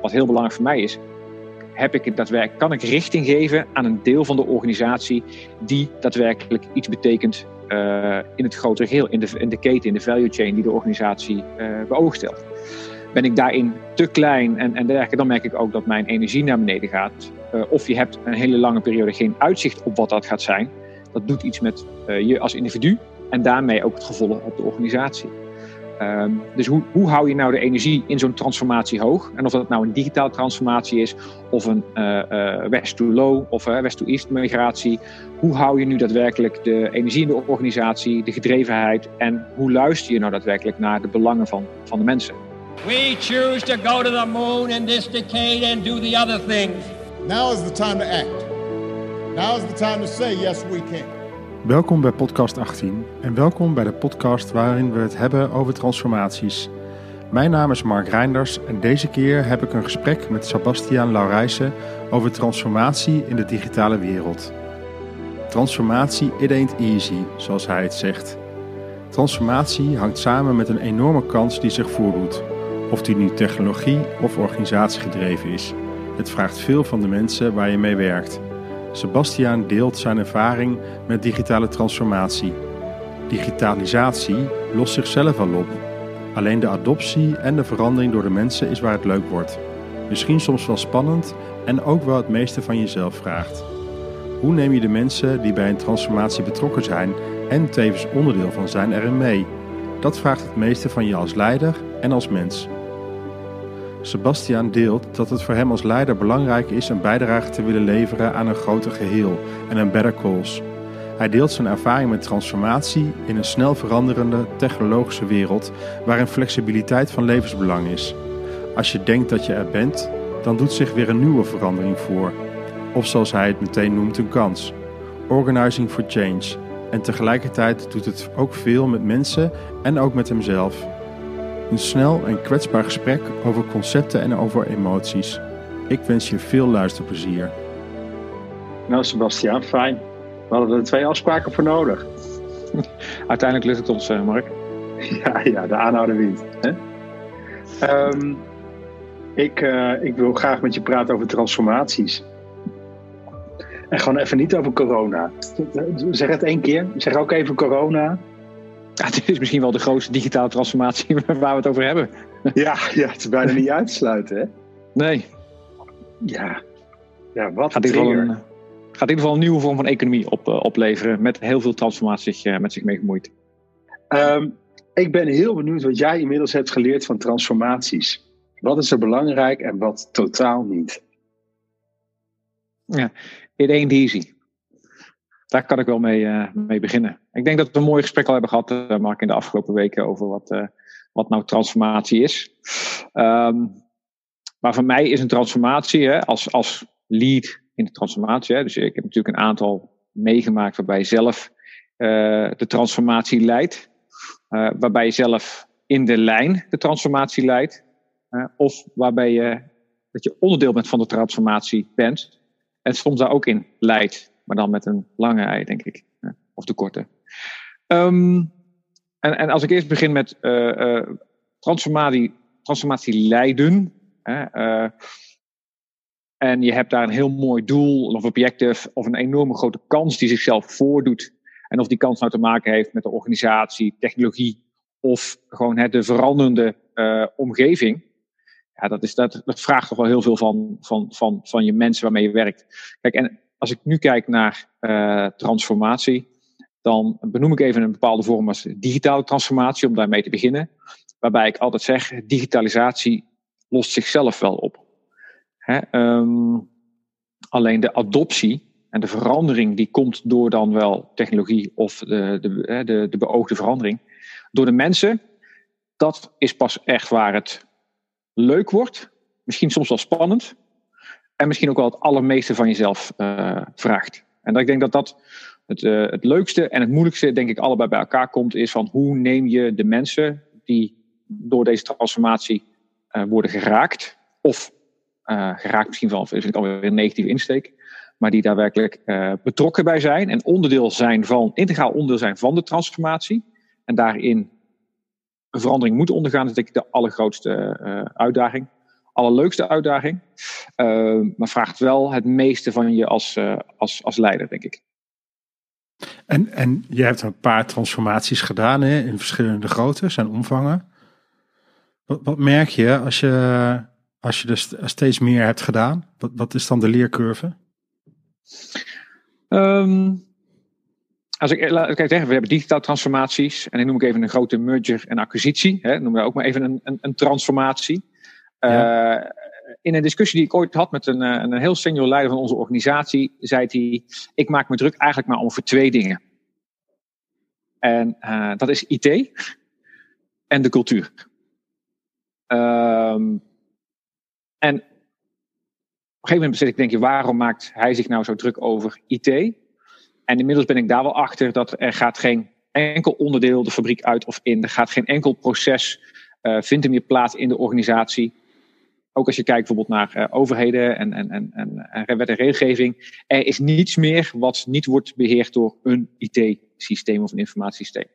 [0.00, 0.98] wat heel belangrijk voor mij is,
[1.72, 5.22] heb ik daadwerkelijk, kan ik richting geven aan een deel van de organisatie
[5.58, 9.94] die daadwerkelijk iets betekent uh, in het grotere geheel, in de, in de keten, in
[9.94, 12.44] de value chain die de organisatie uh, beoogd stelt.
[13.14, 16.44] Ben ik daarin te klein en, en dergelijke, dan merk ik ook dat mijn energie
[16.44, 17.32] naar beneden gaat.
[17.54, 20.70] Uh, of je hebt een hele lange periode geen uitzicht op wat dat gaat zijn.
[21.12, 22.98] Dat doet iets met je als individu
[23.30, 25.39] en daarmee ook het gevolg op de organisatie.
[26.02, 29.30] Um, dus hoe, hoe hou je nou de energie in zo'n transformatie hoog?
[29.36, 31.14] En of dat nou een digitale transformatie is,
[31.50, 34.98] of een uh, uh, west to low of uh, west to east migratie.
[35.38, 40.12] Hoe hou je nu daadwerkelijk de energie in de organisatie, de gedrevenheid en hoe luister
[40.12, 42.34] je nou daadwerkelijk naar de belangen van, van de mensen?
[42.86, 46.84] We choose to go to the moon in this decade and do the other things.
[47.26, 48.46] Now is the time to act.
[49.34, 51.19] Now is the time to say yes we can.
[51.66, 56.68] Welkom bij podcast 18 en welkom bij de podcast waarin we het hebben over transformaties.
[57.30, 61.72] Mijn naam is Mark Reinders en deze keer heb ik een gesprek met Sebastiaan Laurijsen
[62.10, 64.52] over transformatie in de digitale wereld.
[65.48, 68.36] Transformatie it ain't easy, zoals hij het zegt.
[69.08, 72.42] Transformatie hangt samen met een enorme kans die zich voordoet,
[72.90, 75.72] of die nu technologie of organisatie gedreven is.
[76.16, 78.40] Het vraagt veel van de mensen waar je mee werkt.
[78.92, 82.52] Sebastiaan deelt zijn ervaring met digitale transformatie.
[83.28, 85.66] Digitalisatie lost zichzelf al op.
[86.34, 89.58] Alleen de adoptie en de verandering door de mensen is waar het leuk wordt.
[90.08, 93.64] Misschien soms wel spannend en ook wel het meeste van jezelf vraagt.
[94.40, 97.12] Hoe neem je de mensen die bij een transformatie betrokken zijn
[97.48, 99.46] en tevens onderdeel van zijn erin mee?
[100.00, 102.68] Dat vraagt het meeste van je als leider en als mens.
[104.02, 108.34] Sebastian deelt dat het voor hem als leider belangrijk is een bijdrage te willen leveren
[108.34, 110.62] aan een groter geheel en een better cause.
[111.16, 115.72] Hij deelt zijn ervaring met transformatie in een snel veranderende technologische wereld
[116.06, 118.14] waarin flexibiliteit van levensbelang is.
[118.76, 120.10] Als je denkt dat je er bent,
[120.42, 122.32] dan doet zich weer een nieuwe verandering voor.
[122.94, 124.72] Of zoals hij het meteen noemt, een kans.
[125.28, 126.56] Organizing for change.
[126.90, 129.50] En tegelijkertijd doet het ook veel met mensen
[129.82, 130.86] en ook met hemzelf.
[131.70, 135.40] Een snel en kwetsbaar gesprek over concepten en over emoties.
[135.88, 137.50] Ik wens je veel luisterplezier.
[138.86, 139.98] Nou, Sebastiaan, fijn.
[140.48, 142.06] We hadden er twee afspraken voor nodig.
[143.26, 144.46] Uiteindelijk lukt het ons, eh, Mark.
[145.24, 146.44] Ja, ja de aanhouder wint.
[146.60, 146.72] Hè?
[148.08, 148.38] Um,
[149.34, 152.24] ik, uh, ik wil graag met je praten over transformaties.
[153.88, 155.30] En gewoon even niet over corona.
[156.10, 156.86] Zeg het één keer.
[156.96, 158.18] Zeg ook even corona.
[159.00, 162.10] Ja, het is misschien wel de grootste digitale transformatie waar we het over hebben.
[162.54, 164.44] Ja, ja het is bijna niet uit te sluiten, hè?
[164.94, 165.24] Nee.
[166.24, 166.62] Ja,
[167.34, 168.38] ja wat gaat geval een, gaat
[168.92, 171.22] in ieder geval een nieuwe vorm van economie op, uh, opleveren.
[171.22, 173.30] Met heel veel transformatie uh, met zich mee gemoeid.
[174.08, 174.56] Um,
[174.94, 178.30] ik ben heel benieuwd wat jij inmiddels hebt geleerd van transformaties.
[178.58, 181.02] Wat is er belangrijk en wat totaal niet?
[182.84, 183.12] Ja,
[183.56, 184.32] it ain't easy
[185.50, 187.19] daar kan ik wel mee, uh, mee beginnen.
[187.40, 189.74] Ik denk dat we een mooi gesprek al hebben gehad, uh, Mark, in de afgelopen
[189.74, 190.66] weken over wat, uh,
[191.12, 192.54] wat nou transformatie is.
[193.12, 193.82] Um,
[194.58, 198.56] maar voor mij is een transformatie hè, als, als lead in de transformatie.
[198.56, 201.50] Hè, dus ik heb natuurlijk een aantal meegemaakt waarbij je zelf
[201.96, 203.90] de transformatie leidt.
[204.48, 207.84] waarbij je zelf in de lijn de transformatie leidt.
[208.56, 209.62] of waarbij je
[210.10, 212.40] dat je onderdeel bent van de transformatie bent.
[212.82, 216.04] En soms daar ook in leidt maar dan met een lange ei, denk ik.
[216.54, 217.06] Of de korte.
[217.86, 218.52] Um,
[219.20, 221.02] en, en als ik eerst begin met uh,
[221.58, 223.92] transformatie, transformatie leiden.
[224.22, 224.90] Hè, uh,
[226.36, 230.18] en je hebt daar een heel mooi doel of objective of een enorme grote kans
[230.18, 231.32] die zichzelf voordoet.
[231.68, 234.64] En of die kans nou te maken heeft met de organisatie, technologie
[235.00, 236.76] of gewoon hè, de veranderende
[237.36, 238.08] omgeving.
[238.74, 241.72] Ja, dat, is, dat, dat vraagt toch wel heel veel van, van, van, van je
[241.72, 242.66] mensen waarmee je werkt.
[243.00, 244.70] Kijk, en als ik nu kijk naar
[245.36, 246.28] transformatie,
[246.80, 250.70] dan benoem ik even een bepaalde vorm als digitale transformatie, om daarmee te beginnen.
[251.18, 253.24] Waarbij ik altijd zeg, digitalisatie
[253.68, 254.84] lost zichzelf wel op.
[255.58, 256.68] Hè, um,
[257.48, 262.82] alleen de adoptie en de verandering die komt door dan wel technologie of de, de,
[262.84, 264.00] de, de beoogde verandering,
[264.50, 265.20] door de mensen,
[265.96, 267.66] dat is pas echt waar het
[268.34, 269.10] leuk wordt.
[269.44, 270.54] Misschien soms wel spannend,
[271.36, 274.24] en misschien ook wel het allermeeste van jezelf uh, vraagt.
[274.42, 275.16] En dat ik denk dat dat
[275.70, 278.88] het, uh, het leukste en het moeilijkste, denk ik, allebei bij elkaar komt, is van
[278.92, 280.96] hoe neem je de mensen die
[281.26, 282.64] door deze transformatie
[283.12, 284.72] uh, worden geraakt, of
[285.54, 287.72] geraakt misschien wel, vind ik alweer een negatieve insteek,
[288.18, 289.00] maar die daadwerkelijk
[289.42, 293.44] betrokken bij zijn en onderdeel zijn van, integraal onderdeel zijn van de transformatie,
[293.84, 294.50] en daarin
[295.50, 297.80] een verandering moeten ondergaan, is denk ik de allergrootste
[298.14, 298.66] uitdaging.
[299.12, 300.18] allerleukste uitdaging.
[301.36, 303.38] maar vraagt wel het meeste van je als,
[303.76, 304.82] als, als leider, denk ik.
[306.26, 310.88] En, en je hebt een paar transformaties gedaan hè, in verschillende groottes en omvangen.
[312.04, 313.84] Wat, wat merk je als je,
[314.20, 314.48] als je
[314.80, 316.04] er steeds meer hebt gedaan?
[316.18, 317.56] Wat, wat is dan de leercurve?
[319.48, 320.28] Um,
[321.38, 323.68] als ik, laat ik zeggen, we hebben digitale transformaties.
[323.68, 325.78] En dan noem ik even een grote merger en acquisitie.
[325.82, 328.04] Hè, noem we ook maar even een, een, een transformatie.
[328.60, 329.16] Uh,
[329.80, 332.54] in een discussie die ik ooit had met een, een heel senior leider van onze
[332.54, 334.02] organisatie, zei hij:
[334.34, 336.22] Ik maak me druk eigenlijk maar over twee dingen.
[337.78, 339.30] En uh, dat is IT
[340.46, 341.12] en de cultuur.
[342.46, 343.42] Um,
[344.58, 348.34] en op een gegeven moment zit ik denk je, waarom maakt hij zich nou zo
[348.34, 349.28] druk over IT?
[350.24, 354.02] En inmiddels ben ik daar wel achter dat er gaat geen enkel onderdeel de fabriek
[354.02, 354.62] uit of in.
[354.62, 356.00] Er gaat geen enkel proces,
[356.42, 358.39] uh, vindt er meer plaats in de organisatie.
[359.12, 362.34] Ook als je kijkt bijvoorbeeld naar uh, overheden en, en, en, en, en wet en
[362.34, 363.22] regelgeving.
[363.26, 368.06] Er is niets meer wat niet wordt beheerd door een IT-systeem of een informatiesysteem.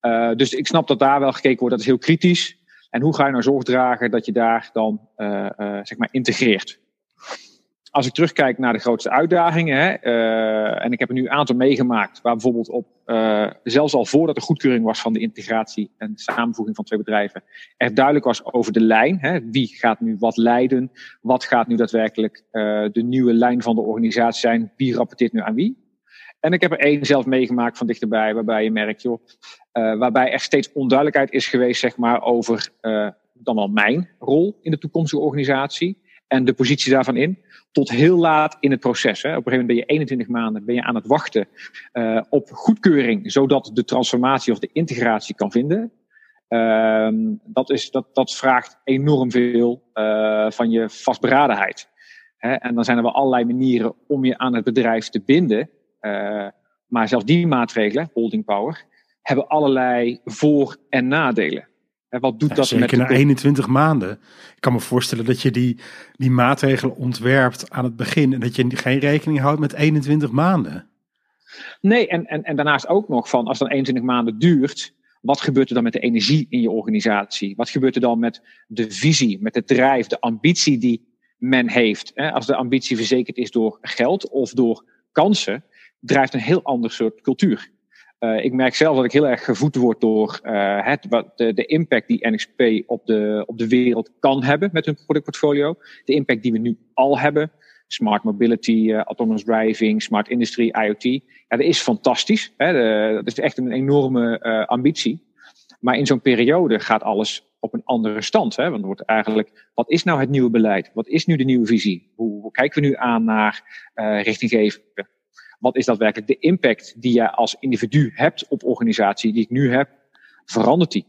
[0.00, 1.70] Uh, dus ik snap dat daar wel gekeken wordt.
[1.70, 2.58] Dat is heel kritisch.
[2.90, 5.48] En hoe ga je nou zorg dragen dat je daar dan uh,
[5.82, 6.80] zeg maar integreert?
[7.90, 11.30] Als ik terugkijk naar de grootste uitdagingen, hè, uh, en ik heb er nu een
[11.30, 15.90] aantal meegemaakt, waar bijvoorbeeld op, uh, zelfs al voordat de goedkeuring was van de integratie
[15.96, 17.42] en samenvoeging van twee bedrijven,
[17.76, 19.18] er duidelijk was over de lijn.
[19.20, 20.90] Hè, wie gaat nu wat leiden?
[21.20, 24.72] Wat gaat nu daadwerkelijk uh, de nieuwe lijn van de organisatie zijn?
[24.76, 25.88] Wie rapporteert nu aan wie?
[26.40, 29.20] En ik heb er één zelf meegemaakt van dichterbij, waarbij je merkt, joh,
[29.72, 32.68] waarbij er steeds onduidelijkheid is geweest, zeg maar, over
[33.32, 35.98] dan wel mijn rol in de toekomstige organisatie
[36.30, 37.38] en de positie daarvan in
[37.72, 39.22] tot heel laat in het proces.
[39.22, 39.28] Hè.
[39.28, 41.48] Op een gegeven moment ben je 21 maanden ben je aan het wachten
[41.92, 45.92] uh, op goedkeuring, zodat de transformatie of de integratie kan vinden.
[46.48, 47.08] Uh,
[47.44, 51.88] dat, is, dat, dat vraagt enorm veel uh, van je vastberadenheid.
[52.36, 52.52] Hè.
[52.52, 55.70] En dan zijn er wel allerlei manieren om je aan het bedrijf te binden.
[56.00, 56.46] Uh,
[56.86, 58.84] maar zelfs die maatregelen, holding power,
[59.22, 61.69] hebben allerlei voor- en nadelen
[62.18, 64.10] wat doet dat zeker met na 21 maanden.
[64.54, 65.78] Ik kan me voorstellen dat je die,
[66.12, 70.88] die maatregelen ontwerpt aan het begin en dat je geen rekening houdt met 21 maanden.
[71.80, 75.40] Nee, en, en, en daarnaast ook nog van als het dan 21 maanden duurt, wat
[75.40, 77.56] gebeurt er dan met de energie in je organisatie?
[77.56, 81.08] Wat gebeurt er dan met de visie, met de drijf, de ambitie die
[81.38, 82.14] men heeft?
[82.14, 85.64] Als de ambitie verzekerd is door geld of door kansen,
[86.00, 87.70] drijft een heel ander soort cultuur.
[88.20, 91.64] Uh, ik merk zelf dat ik heel erg gevoed word door uh, het, wat de,
[91.66, 95.74] impact die NXP op de, op de wereld kan hebben met hun productportfolio.
[96.04, 97.50] De impact die we nu al hebben.
[97.86, 101.02] Smart mobility, uh, autonomous driving, smart industry, IoT.
[101.02, 102.52] Ja, dat is fantastisch.
[102.56, 102.72] Hè?
[103.14, 105.28] Dat is echt een enorme ambitie.
[105.80, 108.56] Maar in zo'n periode gaat alles op een andere stand.
[108.56, 108.70] Hè?
[108.70, 110.90] Want wordt eigenlijk, wat is nou het nieuwe beleid?
[110.94, 112.12] Wat is nu de nieuwe visie?
[112.14, 113.62] Hoe, hoe kijken we nu aan naar
[114.22, 114.84] richtinggeving?
[115.60, 119.72] Wat is daadwerkelijk de impact die je als individu hebt op organisatie die ik nu
[119.72, 119.88] heb,
[120.44, 121.06] verandert die?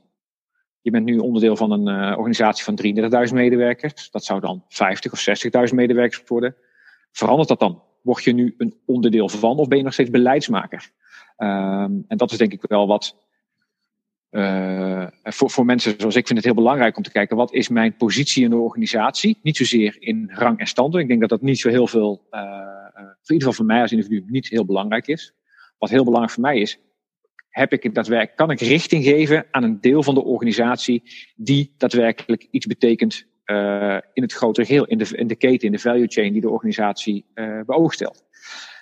[0.81, 2.79] Je bent nu onderdeel van een uh, organisatie van
[3.27, 4.11] 33.000 medewerkers.
[4.11, 5.25] Dat zou dan 50 of
[5.69, 6.55] 60.000 medewerkers worden.
[7.11, 7.83] Verandert dat dan?
[8.01, 10.91] Word je nu een onderdeel van of ben je nog steeds beleidsmaker?
[11.37, 13.17] Um, en dat is denk ik wel wat
[14.31, 17.69] uh, voor, voor mensen zoals ik vind het heel belangrijk om te kijken wat is
[17.69, 19.39] mijn positie in de organisatie.
[19.41, 20.95] Niet zozeer in rang en stand.
[20.95, 22.71] Ik denk dat dat niet zo heel veel uh,
[23.21, 25.33] voor in ieder geval voor mij als individu niet heel belangrijk is.
[25.77, 26.79] Wat heel belangrijk voor mij is,
[27.49, 31.03] heb ik daadwerkelijk, kan ik richting geven aan een deel van de organisatie
[31.35, 35.71] die daadwerkelijk iets betekent uh, in het grotere geheel, in de, in de keten, in
[35.71, 38.23] de value chain die de organisatie uh, beoogd stelt.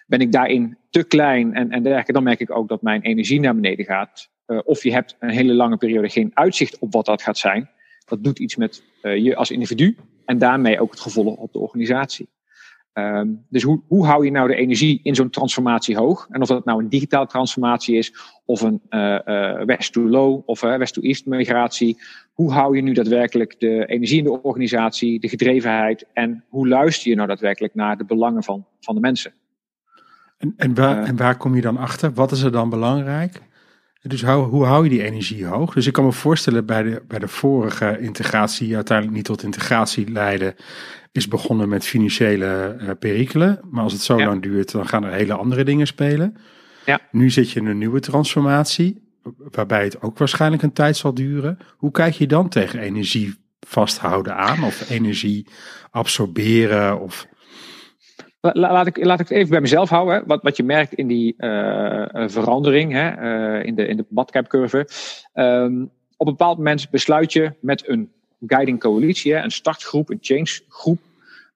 [0.10, 3.40] Ben ik daarin te klein en, en dergelijke, dan merk ik ook dat mijn energie
[3.40, 4.30] naar beneden gaat.
[4.48, 7.70] Uh, of je hebt een hele lange periode geen uitzicht op wat dat gaat zijn.
[8.06, 12.30] Dat doet iets met je als individu en daarmee ook het gevolg op de organisatie.
[12.94, 16.28] Um, dus hoe, hoe hou je nou de energie in zo'n transformatie hoog?
[16.30, 18.14] En of dat nou een digitale transformatie is,
[18.46, 22.02] of een uh, west to low of uh, west to east migratie.
[22.34, 27.10] Hoe hou je nu daadwerkelijk de energie in de organisatie, de gedrevenheid en hoe luister
[27.10, 29.34] je nou daadwerkelijk naar de belangen van, van de mensen?
[30.40, 32.14] En, en, waar, en waar kom je dan achter?
[32.14, 33.42] Wat is er dan belangrijk?
[34.02, 35.74] Dus hoe, hoe hou je die energie hoog?
[35.74, 39.44] Dus ik kan me voorstellen bij de, bij de vorige integratie, die uiteindelijk niet tot
[39.44, 40.56] integratie leidde,
[41.12, 43.60] is begonnen met financiële uh, perikelen.
[43.72, 46.38] Maar als het zo lang duurt, dan gaan er hele andere dingen spelen.
[46.86, 47.00] Ja.
[47.12, 49.02] Nu zit je in een nieuwe transformatie,
[49.38, 51.58] waarbij het ook waarschijnlijk een tijd zal duren.
[51.78, 55.48] Hoe kijk je dan tegen energie vasthouden aan of energie
[55.92, 57.00] absorberen?
[57.00, 57.28] Of...
[58.42, 60.24] Laat ik, laat ik het even bij mezelf houden.
[60.28, 63.22] Wat, wat je merkt in die uh, verandering, hè,
[63.58, 64.88] uh, in de, in de badcapcurve.
[65.34, 68.12] Um, op een bepaald moment besluit je met een
[68.48, 71.00] guiding coalitie, een startgroep, een change groep.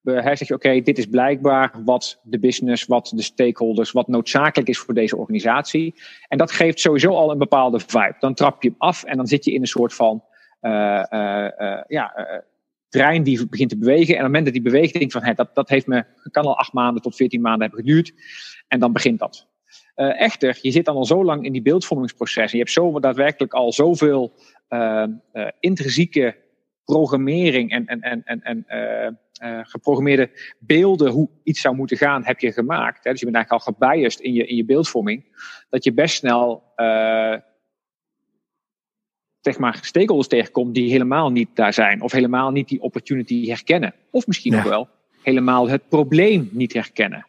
[0.04, 4.70] Hij zegt je, oké, dit is blijkbaar wat de business, wat de stakeholders, wat noodzakelijk
[4.70, 5.96] is voor deze organisatie.
[6.28, 8.16] En dat geeft sowieso al een bepaalde vibe.
[8.20, 10.24] Dan trap je hem af en dan zit je in een soort van
[10.62, 12.14] uh, uh, ja,
[12.94, 14.08] trein die begint te bewegen.
[14.08, 16.06] En op het moment dat die beweegt, denk ik van, hé, dat, dat heeft me,
[16.32, 18.14] kan al acht maanden tot veertien maanden hebben geduurd.
[18.68, 19.48] En dan begint dat.
[19.96, 22.52] Uh, echter, je zit dan al zo lang in die beeldvormingsproces.
[22.52, 24.34] En je hebt zo daadwerkelijk al zoveel
[24.70, 25.08] uh,
[25.60, 26.36] intrinsieke
[26.86, 32.52] programmering en, en, en, en, en geprogrammeerde beelden hoe iets zou moeten gaan, heb je
[32.52, 33.04] gemaakt.
[33.04, 33.12] Hè?
[33.12, 35.26] Dus je bent eigenlijk al gebiased in je, in je beeldvorming.
[35.70, 36.64] Dat je best snel
[39.44, 42.02] zeg maar, stakeholders tegenkomt die helemaal niet daar zijn.
[42.02, 43.94] Of helemaal niet die opportunity herkennen.
[44.10, 44.58] Of misschien ja.
[44.58, 44.88] ook wel
[45.22, 47.26] helemaal het probleem niet herkennen.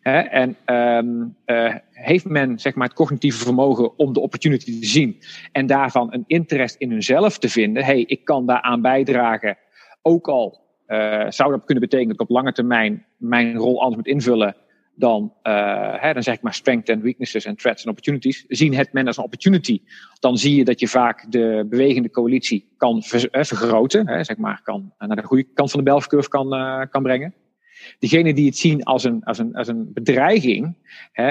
[0.00, 4.86] He, en um, uh, heeft men zeg maar, het cognitieve vermogen om de opportunity te
[4.86, 5.18] zien
[5.52, 7.84] en daarvan een interest in hunzelf te vinden.
[7.84, 9.56] hey, ik kan daaraan bijdragen.
[10.02, 13.96] Ook al uh, zou dat kunnen betekenen dat ik op lange termijn mijn rol anders
[13.96, 14.56] moet invullen
[14.96, 18.44] dan, uh, hè, dan zeg ik maar strengths and weaknesses en threats en opportunities.
[18.48, 19.82] Zien het men als een opportunity,
[20.20, 24.60] dan zie je dat je vaak de bewegende coalitie kan uh, vergroten, hè, zeg maar,
[24.62, 26.48] kan naar de goede kant van de belfcurve kan,
[26.90, 27.34] kan brengen.
[27.98, 30.76] Diegenen die het zien als een, als een, als een bedreiging,
[31.12, 31.28] hè,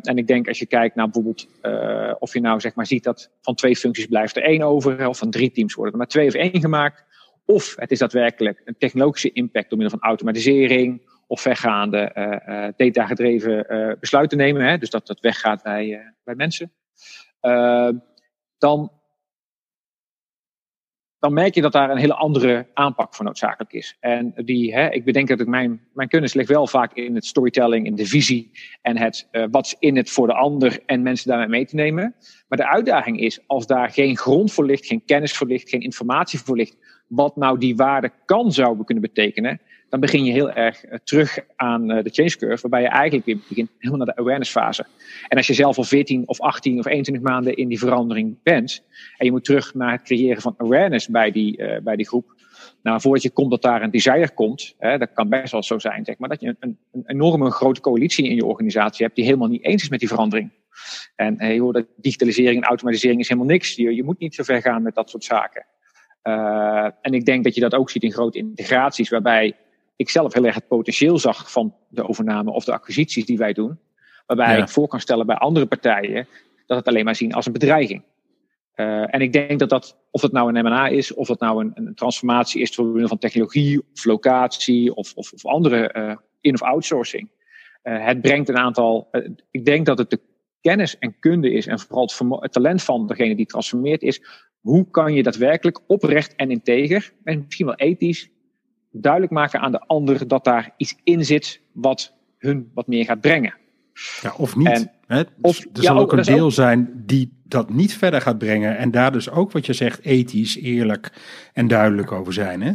[0.00, 1.48] en ik denk als je kijkt naar bijvoorbeeld
[2.18, 5.18] of je nou zeg maar ziet dat van twee functies blijft er één over, of
[5.18, 7.04] van drie teams worden er maar twee of één gemaakt,
[7.44, 13.66] of het is daadwerkelijk een technologische impact door middel van automatisering of vergaande uh, data-gedreven
[13.68, 14.62] uh, besluiten nemen.
[14.62, 16.72] Hè, dus dat dat weggaat bij, bij mensen.
[18.58, 18.92] dan,
[21.18, 23.96] dan merk je dat daar een hele andere aanpak voor noodzakelijk is.
[24.00, 27.26] En die, hè, ik bedenk dat ik mijn, mijn kennis ligt wel vaak in het
[27.26, 28.50] storytelling, in de visie
[28.82, 32.14] en het wat in het voor de ander en mensen daarmee mee te nemen.
[32.48, 35.80] Maar de uitdaging is, als daar geen grond voor ligt, geen kennis voor ligt, geen
[35.80, 36.76] informatie voor ligt,
[37.08, 41.38] wat nou die waarde kan zouden kunnen betekenen, dan begin je heel erg uh, terug
[41.56, 44.86] aan uh, de change curve, waarbij je eigenlijk weer begint helemaal naar de awareness fase.
[45.28, 48.84] En als je zelf al 14 of 18 of 21 maanden in die verandering bent,
[49.16, 52.36] en je moet terug naar het creëren van awareness bij die, uh, bij die groep,
[52.82, 55.78] nou, voordat je komt dat daar een desire komt, hè, dat kan best wel zo
[55.78, 59.24] zijn, zeg maar, dat je een, een enorme grote coalitie in je organisatie hebt die
[59.24, 60.50] helemaal niet eens is met die verandering.
[61.16, 63.74] En hey, hoor, dat digitalisering en automatisering is helemaal niks.
[63.74, 65.66] Je, je moet niet zo ver gaan met dat soort zaken.
[67.02, 69.56] En ik denk dat je dat ook ziet in grote integraties, waarbij
[69.98, 73.52] ik zelf heel erg het potentieel zag van de overname of de acquisities die wij
[73.52, 73.78] doen.
[74.26, 74.62] Waarbij ja.
[74.62, 76.26] ik voor kan stellen bij andere partijen
[76.66, 78.02] dat het alleen maar zien als een bedreiging.
[78.74, 81.64] Uh, en ik denk dat dat, of het nou een M&A is, of het nou
[81.64, 86.16] een, een transformatie is door middel van technologie of locatie of, of, of andere uh,
[86.40, 87.28] in- of outsourcing.
[87.82, 89.10] Uh, het brengt een aantal,
[89.50, 90.20] ik denk dat het de
[90.60, 94.22] kennis en kunde is en vooral het, het talent van degene die transformeert is.
[94.60, 98.30] Hoe kan je daadwerkelijk oprecht en integer, en misschien wel ethisch,
[99.00, 103.20] duidelijk maken aan de ander dat daar iets in zit wat hun wat meer gaat
[103.20, 103.54] brengen.
[104.20, 104.66] Ja, of niet.
[104.66, 105.22] En, hè?
[105.40, 106.52] Of, er zal ja, ook een deel ook...
[106.52, 110.56] zijn die dat niet verder gaat brengen en daar dus ook wat je zegt ethisch,
[110.56, 111.12] eerlijk
[111.52, 112.62] en duidelijk over zijn.
[112.62, 112.72] Hè?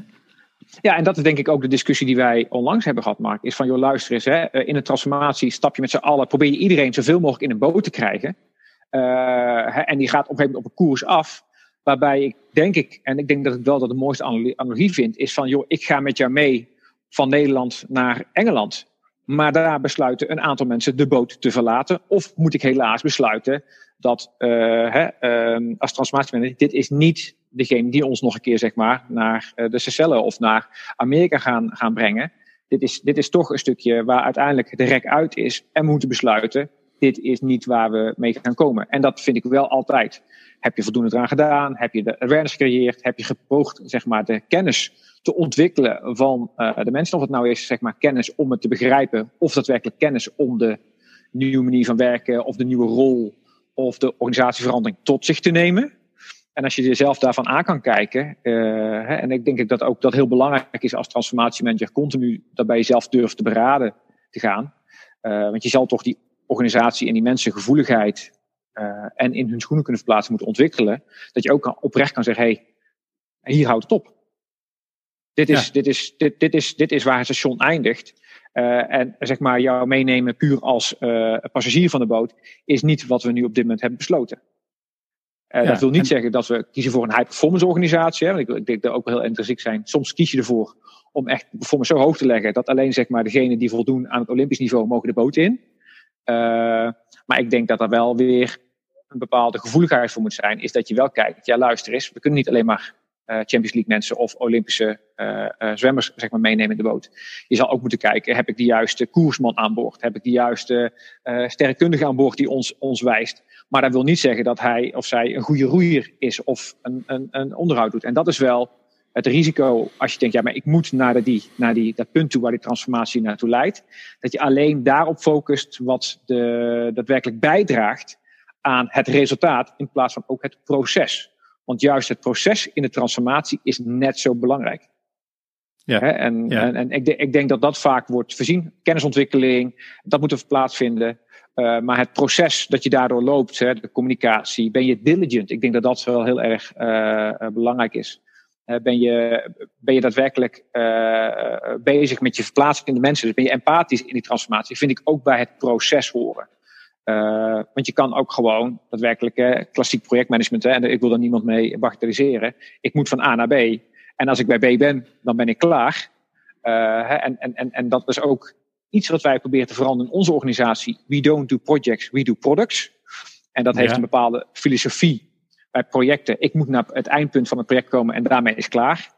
[0.82, 3.44] Ja, en dat is denk ik ook de discussie die wij onlangs hebben gehad, Mark.
[3.44, 6.28] Is van, joh, luister eens, hè, eh, in een transformatie stap je met z'n allen,
[6.28, 8.36] probeer je iedereen zoveel mogelijk in een boot te krijgen.
[8.92, 11.44] Uh, en die gaat op een gegeven moment op een koers af.
[11.84, 14.24] Waarbij ik denk ik, en ik denk dat ik wel dat de mooiste
[14.56, 16.68] analogie vind, is van joh, ik ga met jou mee
[17.10, 18.92] van Nederland naar Engeland.
[19.26, 22.02] Maar daar besluiten een aantal mensen de boot te verlaten.
[22.08, 23.64] Of moet ik helaas besluiten
[23.98, 24.50] dat uh,
[24.94, 25.08] hè,
[25.58, 29.54] uh, als transformatiemanager, dit is niet degene die ons nog een keer zeg maar naar
[29.56, 32.32] uh, de Seychelles of naar Amerika gaan, gaan brengen.
[32.68, 36.10] Dit is, dit is toch een stukje waar uiteindelijk de rek uit is en moeten
[36.10, 36.70] besluiten,
[37.04, 38.88] dit is niet waar we mee gaan komen.
[38.90, 40.22] En dat vind ik wel altijd.
[40.60, 41.74] Heb je voldoende eraan gedaan?
[41.78, 43.04] Heb je de awareness gecreëerd?
[43.04, 47.16] Heb je gepoogd zeg maar, de kennis te ontwikkelen van uh, de mensen?
[47.16, 50.58] Of het nou is zeg maar, kennis om het te begrijpen, of daadwerkelijk kennis om
[50.58, 50.78] de
[51.32, 53.34] nieuwe manier van werken, of de nieuwe rol,
[53.74, 55.94] of de organisatieverandering tot zich te nemen.
[56.54, 58.54] En als je jezelf daarvan aan kan kijken, uh,
[59.08, 62.78] hè, en ik denk dat ook dat heel belangrijk is als transformatiemanager, continu dat bij
[62.78, 63.94] jezelf durft te beraden
[64.30, 64.74] te gaan.
[65.22, 66.18] Uh, want je zal toch die
[66.48, 68.40] organisatie en die mensen gevoeligheid
[68.74, 72.24] uh, en in hun schoenen kunnen verplaatsen moeten ontwikkelen, dat je ook kan, oprecht kan
[72.24, 72.64] zeggen, hé,
[73.42, 74.14] hey, hier houdt het op.
[75.34, 75.72] Dit is, ja.
[75.72, 78.22] dit, is, dit, dit, is, dit is waar het station eindigt.
[78.54, 82.34] Uh, en zeg maar, jou meenemen puur als uh, passagier van de boot
[82.66, 84.42] is niet wat we nu op dit moment hebben besloten.
[85.48, 86.06] Ja, dat wil niet en...
[86.06, 88.28] zeggen dat we kiezen voor een high performance organisatie.
[88.28, 89.82] Hè, want ik, ik denk dat ook wel heel intrinsiek zijn.
[89.84, 90.76] Soms kies je ervoor
[91.12, 94.20] om echt performance zo hoog te leggen dat alleen zeg maar, degenen die voldoen aan
[94.20, 95.60] het Olympisch niveau mogen de boot in.
[96.26, 96.36] Uh,
[97.26, 98.58] maar ik denk dat er wel weer
[99.08, 100.60] een bepaalde gevoeligheid voor moet zijn.
[100.60, 102.94] Is dat je wel kijkt, ja luister eens, we kunnen niet alleen maar
[103.26, 105.00] Champions League mensen of Olympische
[105.76, 107.10] zwemmers zeg maar, meenemen in de boot.
[107.48, 110.02] Je zal ook moeten kijken, heb ik de juiste koersman aan boord?
[110.02, 110.94] Heb ik de juiste
[111.48, 113.44] sterrenkundige aan boord die ons, ons wijst?
[113.68, 117.04] Maar dat wil niet zeggen dat hij of zij een goede roeier is of een,
[117.06, 118.04] een, een onderhoud doet.
[118.04, 118.70] En dat is wel
[119.14, 122.32] het risico als je denkt, ja, maar ik moet naar, die, naar die, dat punt
[122.32, 123.84] toe waar die transformatie naartoe leidt.
[124.20, 128.18] Dat je alleen daarop focust wat de, daadwerkelijk bijdraagt
[128.62, 131.32] aan het resultaat in plaats van ook het proces.
[131.64, 134.88] Want juist het proces in de transformatie is net zo belangrijk.
[135.86, 138.74] Ja, en, en, en ik, ik, denk dat dat vaak wordt voorzien.
[138.84, 141.20] Kennisontwikkeling, dat moet er plaatsvinden.
[141.56, 145.52] Uh, maar het proces dat je daardoor loopt, hè, de communicatie, ben je diligent?
[145.52, 148.22] Ik denk dat dat wel heel erg uh, belangrijk is.
[148.66, 150.64] Uh, ben, je, ben je daadwerkelijk
[151.84, 153.26] bezig met je verplaatsing in de mensen?
[153.26, 154.78] Dus ben je empathisch in die transformatie?
[154.78, 156.48] Vind ik ook bij het proces horen.
[157.74, 161.78] want je kan ook gewoon daadwerkelijk klassiek projectmanagement, hè, en ik wil daar niemand mee
[161.78, 162.56] bagatelliseren.
[162.82, 163.82] Ik moet van A naar B.
[164.16, 166.10] En als ik bij B ben, dan ben ik klaar.
[166.62, 168.54] en, en, en, en dat is ook
[168.94, 170.98] iets wat wij proberen te veranderen in onze organisatie.
[171.08, 172.92] We don't do projects, we do products.
[173.52, 175.32] En dat heeft een bepaalde filosofie
[175.74, 176.36] bij projecten.
[176.40, 179.12] Ik moet naar het eindpunt van het project komen en daarmee is klaar.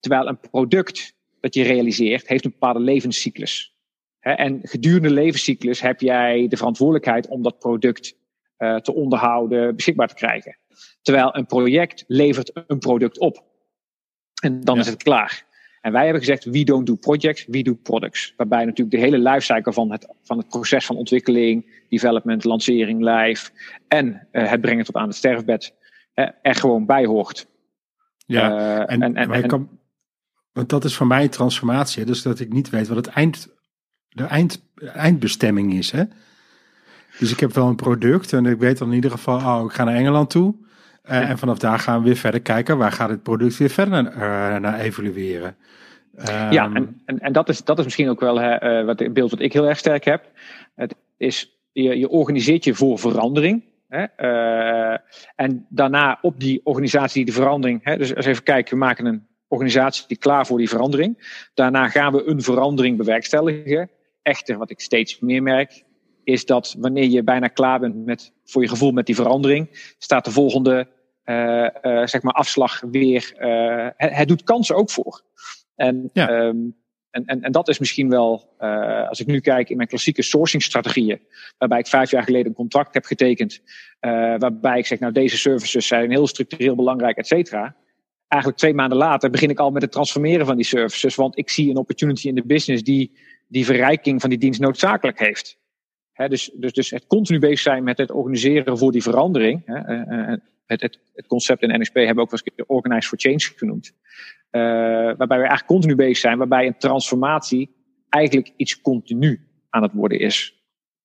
[0.00, 3.76] Terwijl een product dat je realiseert, heeft een bepaalde levenscyclus.
[4.20, 8.16] En gedurende de levenscyclus heb jij de verantwoordelijkheid om dat product
[8.58, 10.58] uh, te onderhouden, beschikbaar te krijgen.
[11.02, 13.44] Terwijl een project levert een product op.
[14.42, 15.46] En dan is het klaar.
[15.80, 18.34] En wij hebben gezegd, we don't do projects, we do products.
[18.36, 23.50] Waarbij natuurlijk de hele lifecycle van het, van het proces van ontwikkeling, development, lancering, live
[23.88, 25.76] en uh, het brengen tot aan het sterfbed
[26.42, 27.46] er gewoon bij hoort.
[28.26, 29.68] Ja, uh, en, en, en, en kan,
[30.52, 33.48] want dat is voor mij transformatie, dus dat ik niet weet wat het eind,
[34.08, 34.62] de eind,
[34.94, 35.90] eindbestemming is.
[35.90, 36.04] Hè?
[37.18, 39.72] Dus ik heb wel een product en ik weet dan in ieder geval, oh, ik
[39.72, 40.54] ga naar Engeland toe.
[41.04, 44.02] Uh, en vanaf daar gaan we weer verder kijken, waar gaat het product weer verder
[44.02, 45.56] naar, naar evolueren.
[46.18, 49.12] Um, ja, en, en, en, dat, is, dat is misschien ook wel uh, wat, het
[49.12, 50.30] beeld wat ik heel erg sterk heb.
[50.74, 53.64] Het is, je, je organiseert je voor verandering.
[53.88, 54.04] Hè?
[54.16, 54.98] Uh,
[55.36, 57.84] en daarna op die organisatie die verandering.
[57.84, 57.96] Hè?
[57.96, 61.40] Dus als even kijken, we maken een organisatie die klaar voor die verandering.
[61.54, 63.90] Daarna gaan we een verandering bewerkstelligen.
[64.22, 65.84] Echter, wat ik steeds meer merk,
[66.24, 70.24] is dat wanneer je bijna klaar bent met, voor je gevoel met die verandering, staat
[70.24, 70.88] de volgende
[71.24, 73.32] uh, uh, zeg maar afslag weer.
[73.96, 75.22] Het, doet kansen ook voor.
[75.74, 76.30] En, ja.
[76.30, 76.76] um,
[77.10, 80.22] en, en, en dat is misschien wel, uh, als ik nu kijk in mijn klassieke
[80.22, 81.20] sourcing-strategieën,
[81.58, 83.60] waarbij ik vijf jaar geleden een contract heb getekend,
[84.00, 87.76] uh, waarbij ik zeg, nou deze services zijn heel structureel belangrijk, et cetera.
[88.28, 91.50] Eigenlijk twee maanden later begin ik al met het transformeren van die services, want ik
[91.50, 93.12] zie een opportunity in de business die
[93.48, 95.58] die verrijking van die dienst noodzakelijk heeft.
[96.12, 99.62] He, dus, dus, dus het continu bezig zijn met het organiseren voor die verandering.
[99.64, 103.18] He, uh, het, het, het, concept in NSP hebben we ook wel eens Organize for
[103.18, 103.92] Change genoemd.
[104.50, 104.62] Uh,
[105.16, 107.76] waarbij we eigenlijk continu bezig zijn, waarbij een transformatie
[108.08, 110.62] eigenlijk iets continu aan het worden is.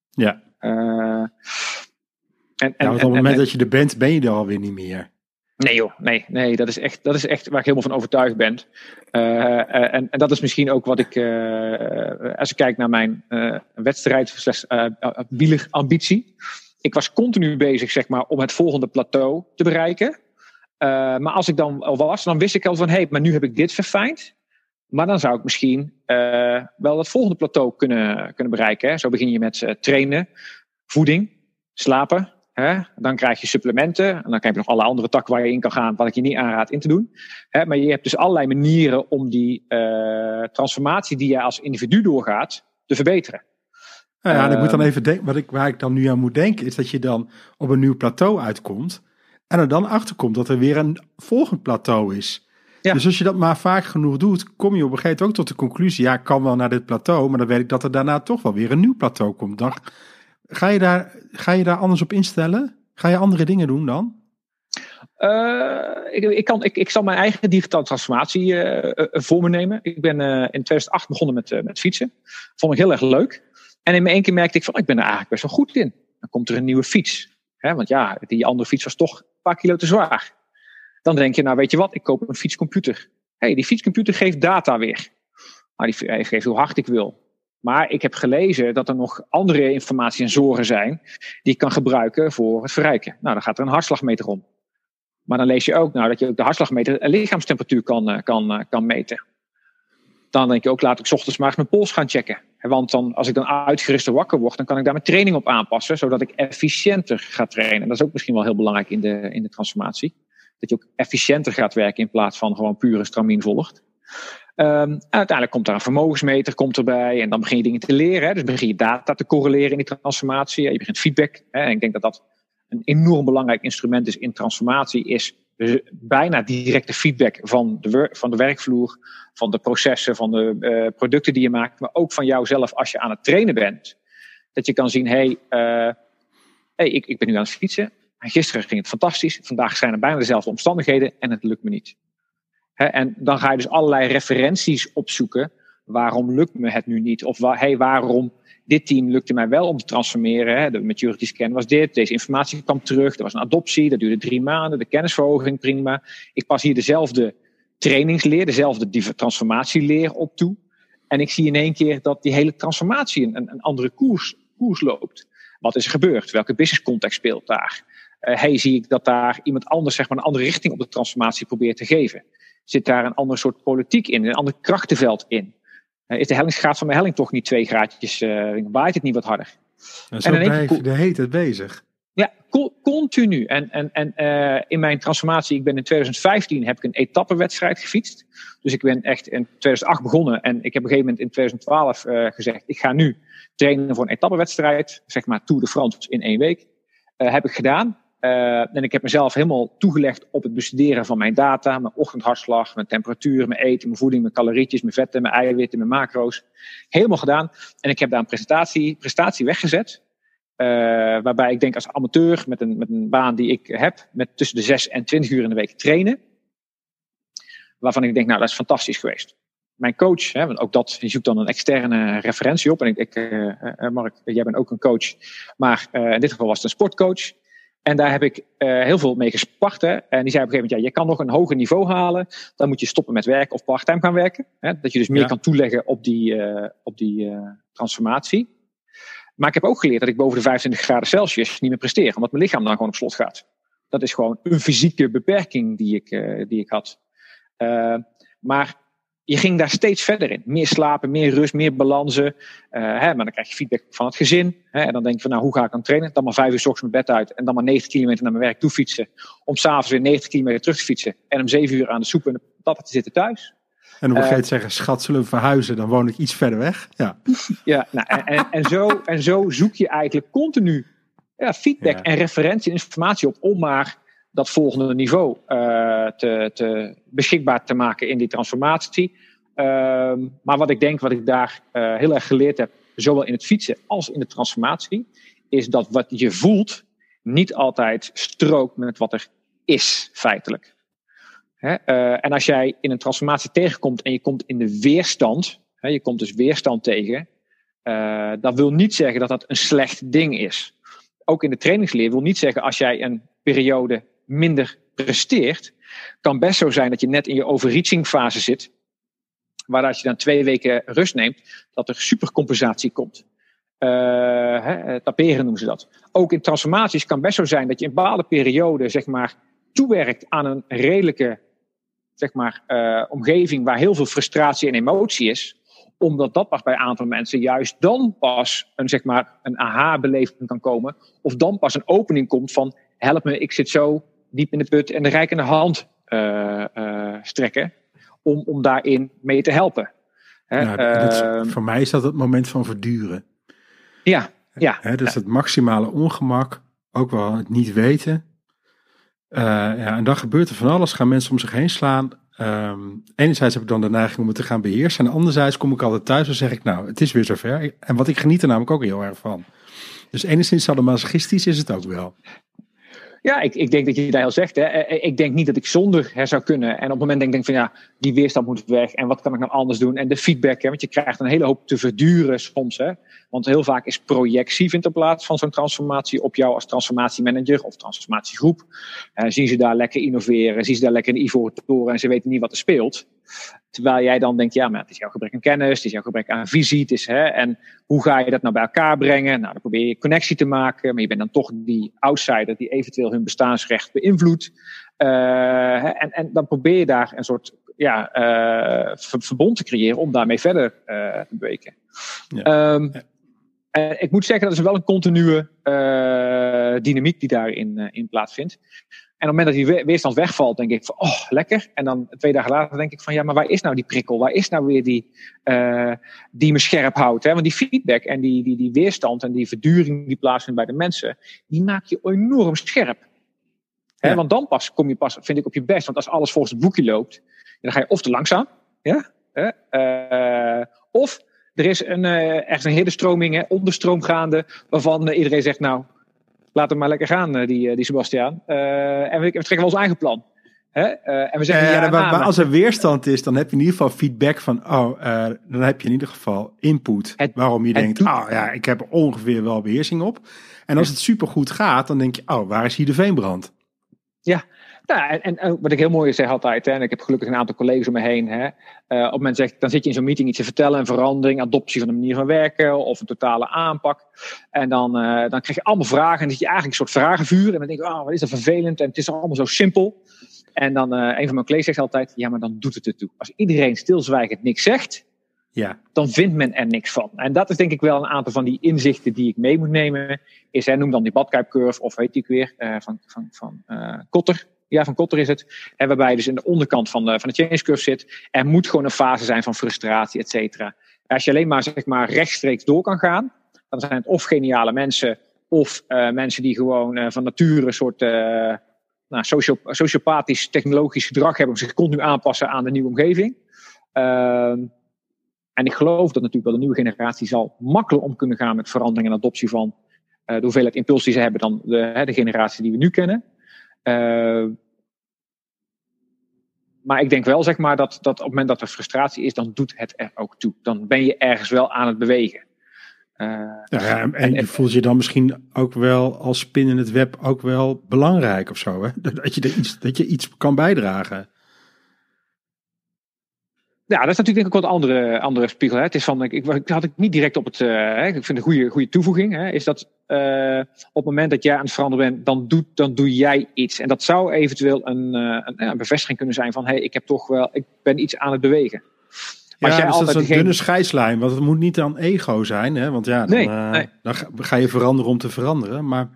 [0.09, 0.43] Ja.
[0.59, 1.29] Uh, en,
[2.55, 5.11] en, nou, op het moment dat je er bent, ben je er alweer niet meer.
[5.57, 8.35] Nee joh, nee, nee dat, is echt, dat is echt waar ik helemaal van overtuigd
[8.35, 8.59] ben.
[9.11, 11.17] Uh, en, en dat is misschien ook wat ik,
[12.37, 13.25] als ik kijk naar mijn
[13.73, 14.63] wedstrijd, slash
[15.69, 16.35] ambitie
[16.83, 20.19] ik was continu bezig zeg maar, om het volgende plateau te bereiken.
[20.83, 23.21] Uh, maar als ik dan al was, dan wist ik al van hé, hey, maar
[23.21, 24.35] nu heb ik dit verfijnd.
[24.87, 28.89] Maar dan zou ik misschien uh, wel dat volgende plateau kunnen, kunnen bereiken.
[28.89, 28.97] Hè.
[28.97, 30.29] Zo begin je met uh, trainen,
[30.85, 31.29] voeding,
[31.73, 32.33] slapen.
[32.53, 32.79] Hè.
[32.95, 34.23] Dan krijg je supplementen.
[34.23, 36.13] En dan krijg je nog alle andere takken waar je in kan gaan, wat ik
[36.13, 37.11] je niet aanraad in te doen.
[37.49, 37.65] Hè.
[37.65, 39.65] Maar je hebt dus allerlei manieren om die
[40.51, 43.43] transformatie die je als individu doorgaat, te verbeteren.
[44.21, 44.89] Nou ja, en ik moet dan ehm.
[44.89, 47.29] even denken, wat ik, waar ik dan nu aan moet denken, is dat je dan
[47.57, 49.01] op een nieuw plateau uitkomt.
[49.47, 52.47] En er dan achterkomt dat er weer een volgend plateau is.
[52.81, 52.93] Ja.
[52.93, 55.45] Dus als je dat maar vaak genoeg doet, kom je op een gegeven moment ook
[55.45, 57.83] tot de conclusie: ja, ik kan wel naar dit plateau, maar dan weet ik dat
[57.83, 59.57] er daarna toch wel weer een nieuw plateau komt.
[59.57, 59.73] Dan
[60.47, 62.75] ga je daar, ga je daar anders op instellen?
[62.93, 64.15] Ga je andere dingen doen dan?
[65.17, 69.49] Uh, ik, ik, kan, ik, ik zal mijn eigen digitale transformatie uh, uh, voor me
[69.49, 69.79] nemen.
[69.81, 70.19] Ik ben
[70.51, 72.13] in 2008 begonnen met, met fietsen.
[72.55, 73.43] Vond ik heel erg leuk.
[73.83, 75.75] En in mijn één keer merkte ik van, ik ben er eigenlijk best wel goed
[75.75, 75.93] in.
[76.19, 77.29] Dan komt er een nieuwe fiets.
[77.57, 80.33] Hè, want ja, die andere fiets was toch paar kilo te zwaar.
[81.01, 83.09] Dan denk je, nou weet je wat, ik koop een fietscomputer.
[83.37, 85.07] hey, die fietscomputer geeft data weer.
[85.77, 87.21] Nou, die geeft hoe hard ik wil.
[87.59, 91.01] Maar ik heb gelezen dat er nog andere informatie en zorgen zijn
[91.41, 93.17] die ik kan gebruiken voor het verrijken.
[93.21, 94.45] Nou, dan gaat er een hartslagmeter om.
[95.23, 98.23] Maar dan lees je ook nou, dat je ook de hartslagmeter en lichaamstemperatuur kan, eh,
[98.23, 99.23] kan, eh, kan meten.
[100.29, 102.41] Dan denk je ook, laat ik ochtends maar eens mijn pols gaan checken.
[102.69, 105.47] Want dan, als ik dan uitgeruster wakker word, dan kan ik daar mijn training op
[105.47, 107.81] aanpassen, zodat ik efficiënter ga trainen.
[107.81, 110.13] En dat is ook misschien wel heel belangrijk in de, in de transformatie.
[110.59, 113.83] Dat je ook efficiënter gaat werken in plaats van gewoon pure stramien volgt.
[114.55, 117.21] Um, uiteindelijk komt daar een vermogensmeter komt erbij.
[117.21, 118.27] En dan begin je dingen te leren.
[118.27, 118.33] Hè.
[118.33, 120.71] Dus begin je data te correleren in die transformatie.
[120.71, 121.43] Je begint feedback.
[121.51, 121.61] Hè.
[121.61, 122.23] En ik denk dat dat
[122.69, 125.03] een enorm belangrijk instrument is in transformatie.
[125.03, 128.97] Is dus bijna directe feedback van de, van de werkvloer.
[129.33, 131.79] Van de processen, van de uh, producten die je maakt.
[131.79, 133.97] Maar ook van jouzelf als je aan het trainen bent.
[134.51, 135.27] Dat je kan zien, hé, hey,
[135.87, 135.93] uh,
[136.75, 137.91] hey, ik, ik ben nu aan het fietsen.
[138.17, 139.39] En gisteren ging het fantastisch.
[139.43, 141.95] Vandaag zijn er bijna dezelfde omstandigheden en het lukt me niet
[142.75, 145.51] en dan ga je dus allerlei referenties opzoeken.
[145.83, 147.23] Waarom lukt me het nu niet?
[147.23, 148.33] Of hey, waarom
[148.65, 150.71] dit team lukte mij wel om te transformeren.
[150.71, 151.93] De maturity scan was dit.
[151.93, 153.17] Deze informatie kwam terug.
[153.17, 153.89] Er was een adoptie.
[153.89, 154.79] Dat duurde drie maanden.
[154.79, 156.03] De kennisverhoging, prima.
[156.33, 157.35] Ik pas hier dezelfde
[157.77, 160.55] trainingsleer, dezelfde transformatieleer op toe.
[161.07, 164.81] En ik zie in één keer dat die hele transformatie een, een andere koers, koers
[164.81, 165.27] loopt.
[165.59, 166.31] Wat is er gebeurd?
[166.31, 167.83] Welke business context speelt daar?
[168.21, 170.87] Uh, hey, zie ik dat daar iemand anders zeg maar, een andere richting op de
[170.87, 172.23] transformatie probeert te geven?
[172.63, 175.53] Zit daar een ander soort politiek in, een ander krachtenveld in?
[176.13, 179.15] Uh, is de hellingsgraad van de helling toch niet twee graadjes, uh, waait het niet
[179.15, 179.55] wat harder?
[180.09, 181.83] En zo en blijf je de heet het bezig.
[182.13, 182.31] Ja,
[182.83, 183.43] continu.
[183.45, 187.79] En, en, en uh, in mijn transformatie, ik ben in 2015 heb ik een etappenwedstrijd
[187.79, 188.25] gefietst.
[188.61, 191.29] Dus ik ben echt in 2008 begonnen en ik heb op een gegeven moment in
[191.29, 193.17] 2012 uh, gezegd, ik ga nu
[193.55, 196.67] trainen voor een etappenwedstrijd, zeg maar Tour de France in één week.
[197.17, 197.97] Uh, heb ik gedaan.
[198.23, 202.75] Uh, en ik heb mezelf helemaal toegelegd op het bestuderen van mijn data, mijn ochtendhartslag,
[202.75, 206.43] mijn temperatuur, mijn eten, mijn voeding, mijn calorietjes, mijn vetten, mijn eiwitten, mijn macro's.
[206.89, 207.51] Helemaal gedaan.
[207.79, 210.01] En ik heb daar een presentatie, prestatie weggezet.
[210.57, 210.67] Uh,
[211.21, 214.55] waarbij ik denk als amateur met een, met een baan die ik heb, met tussen
[214.57, 216.19] de 6 en 20 uur in de week trainen.
[217.79, 219.35] Waarvan ik denk, nou, dat is fantastisch geweest.
[219.75, 222.81] Mijn coach, hè, want ook dat, je zoekt dan een externe referentie op.
[222.81, 225.13] En ik, ik uh, Mark, jij bent ook een coach.
[225.57, 227.41] Maar in dit geval was het een sportcoach.
[227.83, 229.83] En daar heb ik uh, heel veel mee gespart.
[229.83, 232.27] En die zei op een gegeven moment, ja, je kan nog een hoger niveau halen.
[232.55, 234.45] Dan moet je stoppen met werken of parttime gaan werken.
[234.59, 234.79] Hè?
[234.79, 235.27] Dat je dus meer ja.
[235.27, 238.49] kan toeleggen op die, uh, op die uh, transformatie.
[239.35, 242.15] Maar ik heb ook geleerd dat ik boven de 25 graden Celsius niet meer presteer.
[242.15, 243.47] Omdat mijn lichaam dan gewoon op slot gaat.
[243.89, 246.09] Dat is gewoon een fysieke beperking die ik,
[246.49, 246.99] die ik had.
[248.39, 248.82] maar
[249.25, 250.41] je ging daar steeds verder in.
[250.45, 252.25] Meer slapen, meer rust, meer balansen.
[252.25, 254.55] Uh, hè, maar dan krijg je feedback van het gezin.
[254.71, 256.09] Hè, en dan denk je van, nou, hoe ga ik dan trainen?
[256.13, 258.31] Dan maar vijf uur s ochtends mijn bed uit en dan maar 90 kilometer naar
[258.31, 259.07] mijn werk toe fietsen.
[259.43, 261.15] Om s'avonds weer 90 kilometer terug te fietsen.
[261.27, 263.53] En om zeven uur aan de soep en de patat te zitten thuis.
[263.99, 265.75] En dan vergeet uh, zeggen, schat, zullen we verhuizen?
[265.75, 266.89] Dan woon ik iets verder weg.
[266.95, 267.17] Ja,
[267.63, 270.85] ja nou, en, en, en, zo, en zo zoek je eigenlijk continu
[271.37, 272.01] ja, feedback ja.
[272.01, 273.97] en referentie en informatie op om maar
[274.33, 279.15] dat volgende niveau uh, te, te beschikbaar te maken in die transformatie.
[279.55, 283.33] Uh, maar wat ik denk, wat ik daar uh, heel erg geleerd heb, zowel in
[283.33, 285.07] het fietsen als in de transformatie,
[285.49, 286.83] is dat wat je voelt
[287.21, 289.27] niet altijd strookt met wat er
[289.65, 290.75] is, feitelijk.
[291.55, 291.75] Hè?
[291.85, 295.89] Uh, en als jij in een transformatie tegenkomt en je komt in de weerstand, hè,
[295.89, 297.27] je komt dus weerstand tegen,
[298.41, 300.73] dat wil niet zeggen dat dat een slecht ding is.
[301.25, 304.03] Ook in de trainingsleer wil niet zeggen als jij een periode
[304.37, 305.73] minder presteert,
[306.21, 308.71] kan best zo zijn dat je net in je overreaching fase zit
[309.65, 313.25] waar als je dan twee weken rust neemt, dat er supercompensatie komt.
[313.79, 315.89] Uh, taperen noemen ze dat.
[316.11, 319.35] Ook in transformaties kan best zo zijn dat je in bepaalde perioden zeg maar,
[319.73, 321.39] toewerkt aan een redelijke
[322.13, 325.57] zeg maar, uh, omgeving waar heel veel frustratie en emotie is.
[325.97, 330.47] Omdat dat pas bij een aantal mensen juist dan pas een, zeg maar, een aha-beleving
[330.47, 330.95] kan komen.
[331.21, 334.65] Of dan pas een opening komt van help me, ik zit zo diep in de
[334.65, 336.65] put en de rijkende hand uh,
[337.21, 337.73] strekken
[338.21, 339.91] om, om daarin mee te helpen.
[340.47, 343.25] Ja, is, ehm, voor mij is dat het moment van verduren.
[344.03, 344.77] Ja, ja.
[344.81, 348.25] He, dus het maximale ongemak, ook wel het niet weten.
[349.29, 352.09] Uh, ja, en dan gebeurt er van alles, gaan mensen om zich heen slaan.
[352.37, 355.05] Um, enerzijds heb ik dan de neiging om het te gaan beheersen.
[355.05, 357.75] En anderzijds kom ik altijd thuis en zeg ik, nou, het is weer zover.
[357.79, 359.43] En wat ik geniet er namelijk ook heel erg van.
[360.09, 362.15] Dus enigszins sadomasochistisch is het ook wel.
[363.23, 364.55] Ja, ik, ik denk dat je daar al zegt.
[364.55, 364.63] Hè.
[364.63, 366.77] Eh, eh, ik denk niet dat ik zonder her zou kunnen.
[366.77, 368.93] En op het moment denk ik van ja, die weerstand moet weg.
[368.93, 369.97] En wat kan ik nou anders doen?
[369.97, 372.77] En de feedback, hè, want je krijgt een hele hoop te verduren soms.
[372.77, 372.91] Hè.
[373.33, 377.61] Want heel vaak is projectie vindt er plaats van zo'n transformatie op jou als transformatiemanager
[377.61, 378.63] of transformatiegroep.
[379.15, 382.07] Uh, zien ze daar lekker innoveren, zien ze daar lekker een ivoren toren en ze
[382.07, 383.07] weten niet wat er speelt.
[383.69, 386.01] Terwijl jij dan denkt, ja, maar het is jouw gebrek aan kennis, het is jouw
[386.01, 386.81] gebrek aan visie.
[386.81, 389.39] Het is, hè, en hoe ga je dat nou bij elkaar brengen?
[389.39, 392.69] Nou, dan probeer je connectie te maken, maar je bent dan toch die outsider die
[392.69, 394.51] eventueel hun bestaansrecht beïnvloedt.
[394.97, 400.11] Uh, en, en dan probeer je daar een soort ja, uh, verbond te creëren om
[400.11, 401.73] daarmee verder uh, te bewegen.
[402.27, 402.73] Ja.
[402.73, 402.91] Um,
[403.77, 408.09] uh, ik moet zeggen, dat is wel een continue uh, dynamiek die daarin uh, in
[408.09, 408.57] plaatsvindt.
[409.17, 411.67] En op het moment dat die weerstand wegvalt, denk ik van, oh, lekker.
[411.73, 414.19] En dan twee dagen later denk ik van, ja, maar waar is nou die prikkel?
[414.19, 415.11] Waar is nou weer die,
[416.31, 417.23] die me scherp houdt?
[417.23, 417.31] Hè?
[417.31, 420.77] Want die feedback en die, die, die weerstand en die verduring die plaatsvindt bij de
[420.77, 423.07] mensen, die maak je enorm scherp.
[423.97, 424.09] Hè?
[424.09, 424.15] Ja.
[424.15, 425.85] Want dan pas kom je pas, vind ik, op je best.
[425.85, 427.21] Want als alles volgens het boekje loopt,
[427.61, 428.47] dan ga je of te langzaam,
[428.81, 429.11] ja?
[430.91, 431.19] of
[431.53, 435.59] er is een, uh, ergens een hele stroming, hè, onderstroom gaande, waarvan uh, iedereen zegt,
[435.59, 435.83] nou,
[436.53, 438.41] laat hem maar lekker gaan, uh, die, die Sebastiaan.
[438.45, 440.23] en we, we, trekken wel ons eigen plan.
[440.71, 440.83] Hè?
[440.83, 443.75] en we zeggen, ja, maar, maar, als er weerstand is, dan heb je in ieder
[443.75, 444.99] geval feedback van, oh,
[445.47, 447.13] dan heb je in ieder geval input.
[447.17, 450.19] Het, waarom je denkt, oh ja, ik heb er ongeveer wel beheersing op.
[450.65, 453.53] En als het supergoed gaat, dan denk je, oh, waar is hier de veenbrand?
[454.21, 454.43] Ja,
[454.85, 457.35] nou, en, en, wat ik heel mooi zeg altijd, hè, en ik heb gelukkig een
[457.35, 458.27] aantal collega's om me heen.
[458.27, 458.49] Hè, uh,
[458.97, 461.41] op het moment zegt, dan zit je in zo'n meeting iets te vertellen, een verandering,
[461.41, 463.99] adoptie van de manier van werken of een totale aanpak.
[464.51, 467.05] En dan, uh, dan krijg je allemaal vragen en dan zit je eigenlijk een soort
[467.05, 467.53] vragenvuur.
[467.53, 470.01] En dan denk je, oh, wat is dat vervelend en het is allemaal zo simpel.
[470.53, 473.09] En dan, uh, een van mijn collega's zegt altijd, ja, maar dan doet het ertoe.
[473.17, 475.05] Als iedereen stilzwijgend niks zegt,
[475.51, 475.79] ja.
[475.93, 477.11] dan vindt men er niks van.
[477.15, 479.69] En dat is denk ik wel een aantal van die inzichten die ik mee moet
[479.69, 480.21] nemen.
[480.51, 483.63] Is, hè, noem dan die badkuipcurve, of weet ik weer, van, van, van
[484.09, 485.71] Kotter ja, van Kotter is het.
[485.75, 488.27] En waarbij je dus in de onderkant van de, van de change curve zit.
[488.31, 490.75] Er moet gewoon een fase zijn van frustratie, et cetera.
[491.07, 493.31] Als je alleen maar, zeg maar rechtstreeks door kan gaan,
[493.69, 497.73] dan zijn het of geniale mensen, of uh, mensen die gewoon uh, van nature een
[497.73, 498.09] soort uh,
[499.07, 503.35] nou, socio sociopathisch technologisch gedrag hebben, om zich continu aanpassen aan de nieuwe omgeving.
[503.91, 504.59] Ehm,
[505.53, 508.69] en ik geloof dat natuurlijk wel de nieuwe generatie zal makkelijker om kunnen gaan met
[508.69, 509.75] verandering en adoptie van
[510.25, 513.23] de hoeveelheid impuls die ze hebben dan de, de generatie die we nu kennen.
[513.83, 514.45] Uh,
[516.83, 519.33] maar ik denk wel, zeg maar, dat, dat op het moment dat er frustratie is,
[519.33, 520.53] dan doet het er ook toe.
[520.61, 522.43] Dan ben je ergens wel aan het bewegen.
[523.17, 523.27] Uh,
[523.65, 527.17] ja, en, en, je voelt je dan misschien ook wel als spin in het web
[527.21, 528.83] ook wel belangrijk of zo.
[528.83, 528.89] Hè?
[529.13, 531.29] Dat, je er iets, dat je iets kan bijdragen.
[533.93, 535.77] Ja, dat is natuurlijk denk ik wat andere, andere spiegel.
[535.77, 535.83] Hè.
[535.83, 537.59] Het is van, ik, ik had ik niet direct op het.
[537.59, 539.33] Uh, hè, ik vind een goede, goede toevoeging.
[539.33, 542.65] Hè, is dat uh, op het moment dat jij aan het veranderen bent, dan, doet,
[542.73, 543.79] dan doe jij iets.
[543.79, 546.93] En dat zou eventueel een, uh, een, een, bevestiging kunnen zijn van: hé, hey, ik
[546.93, 548.83] heb toch wel, ik ben iets aan het bewegen.
[549.59, 552.75] Maar ja, dus dat is een dunne scheidslijn, want het moet niet dan ego zijn,
[552.75, 552.91] hè?
[552.91, 553.89] Want ja, dan, nee, nee.
[554.01, 555.87] dan ga je veranderen om te veranderen.
[555.87, 556.09] Maar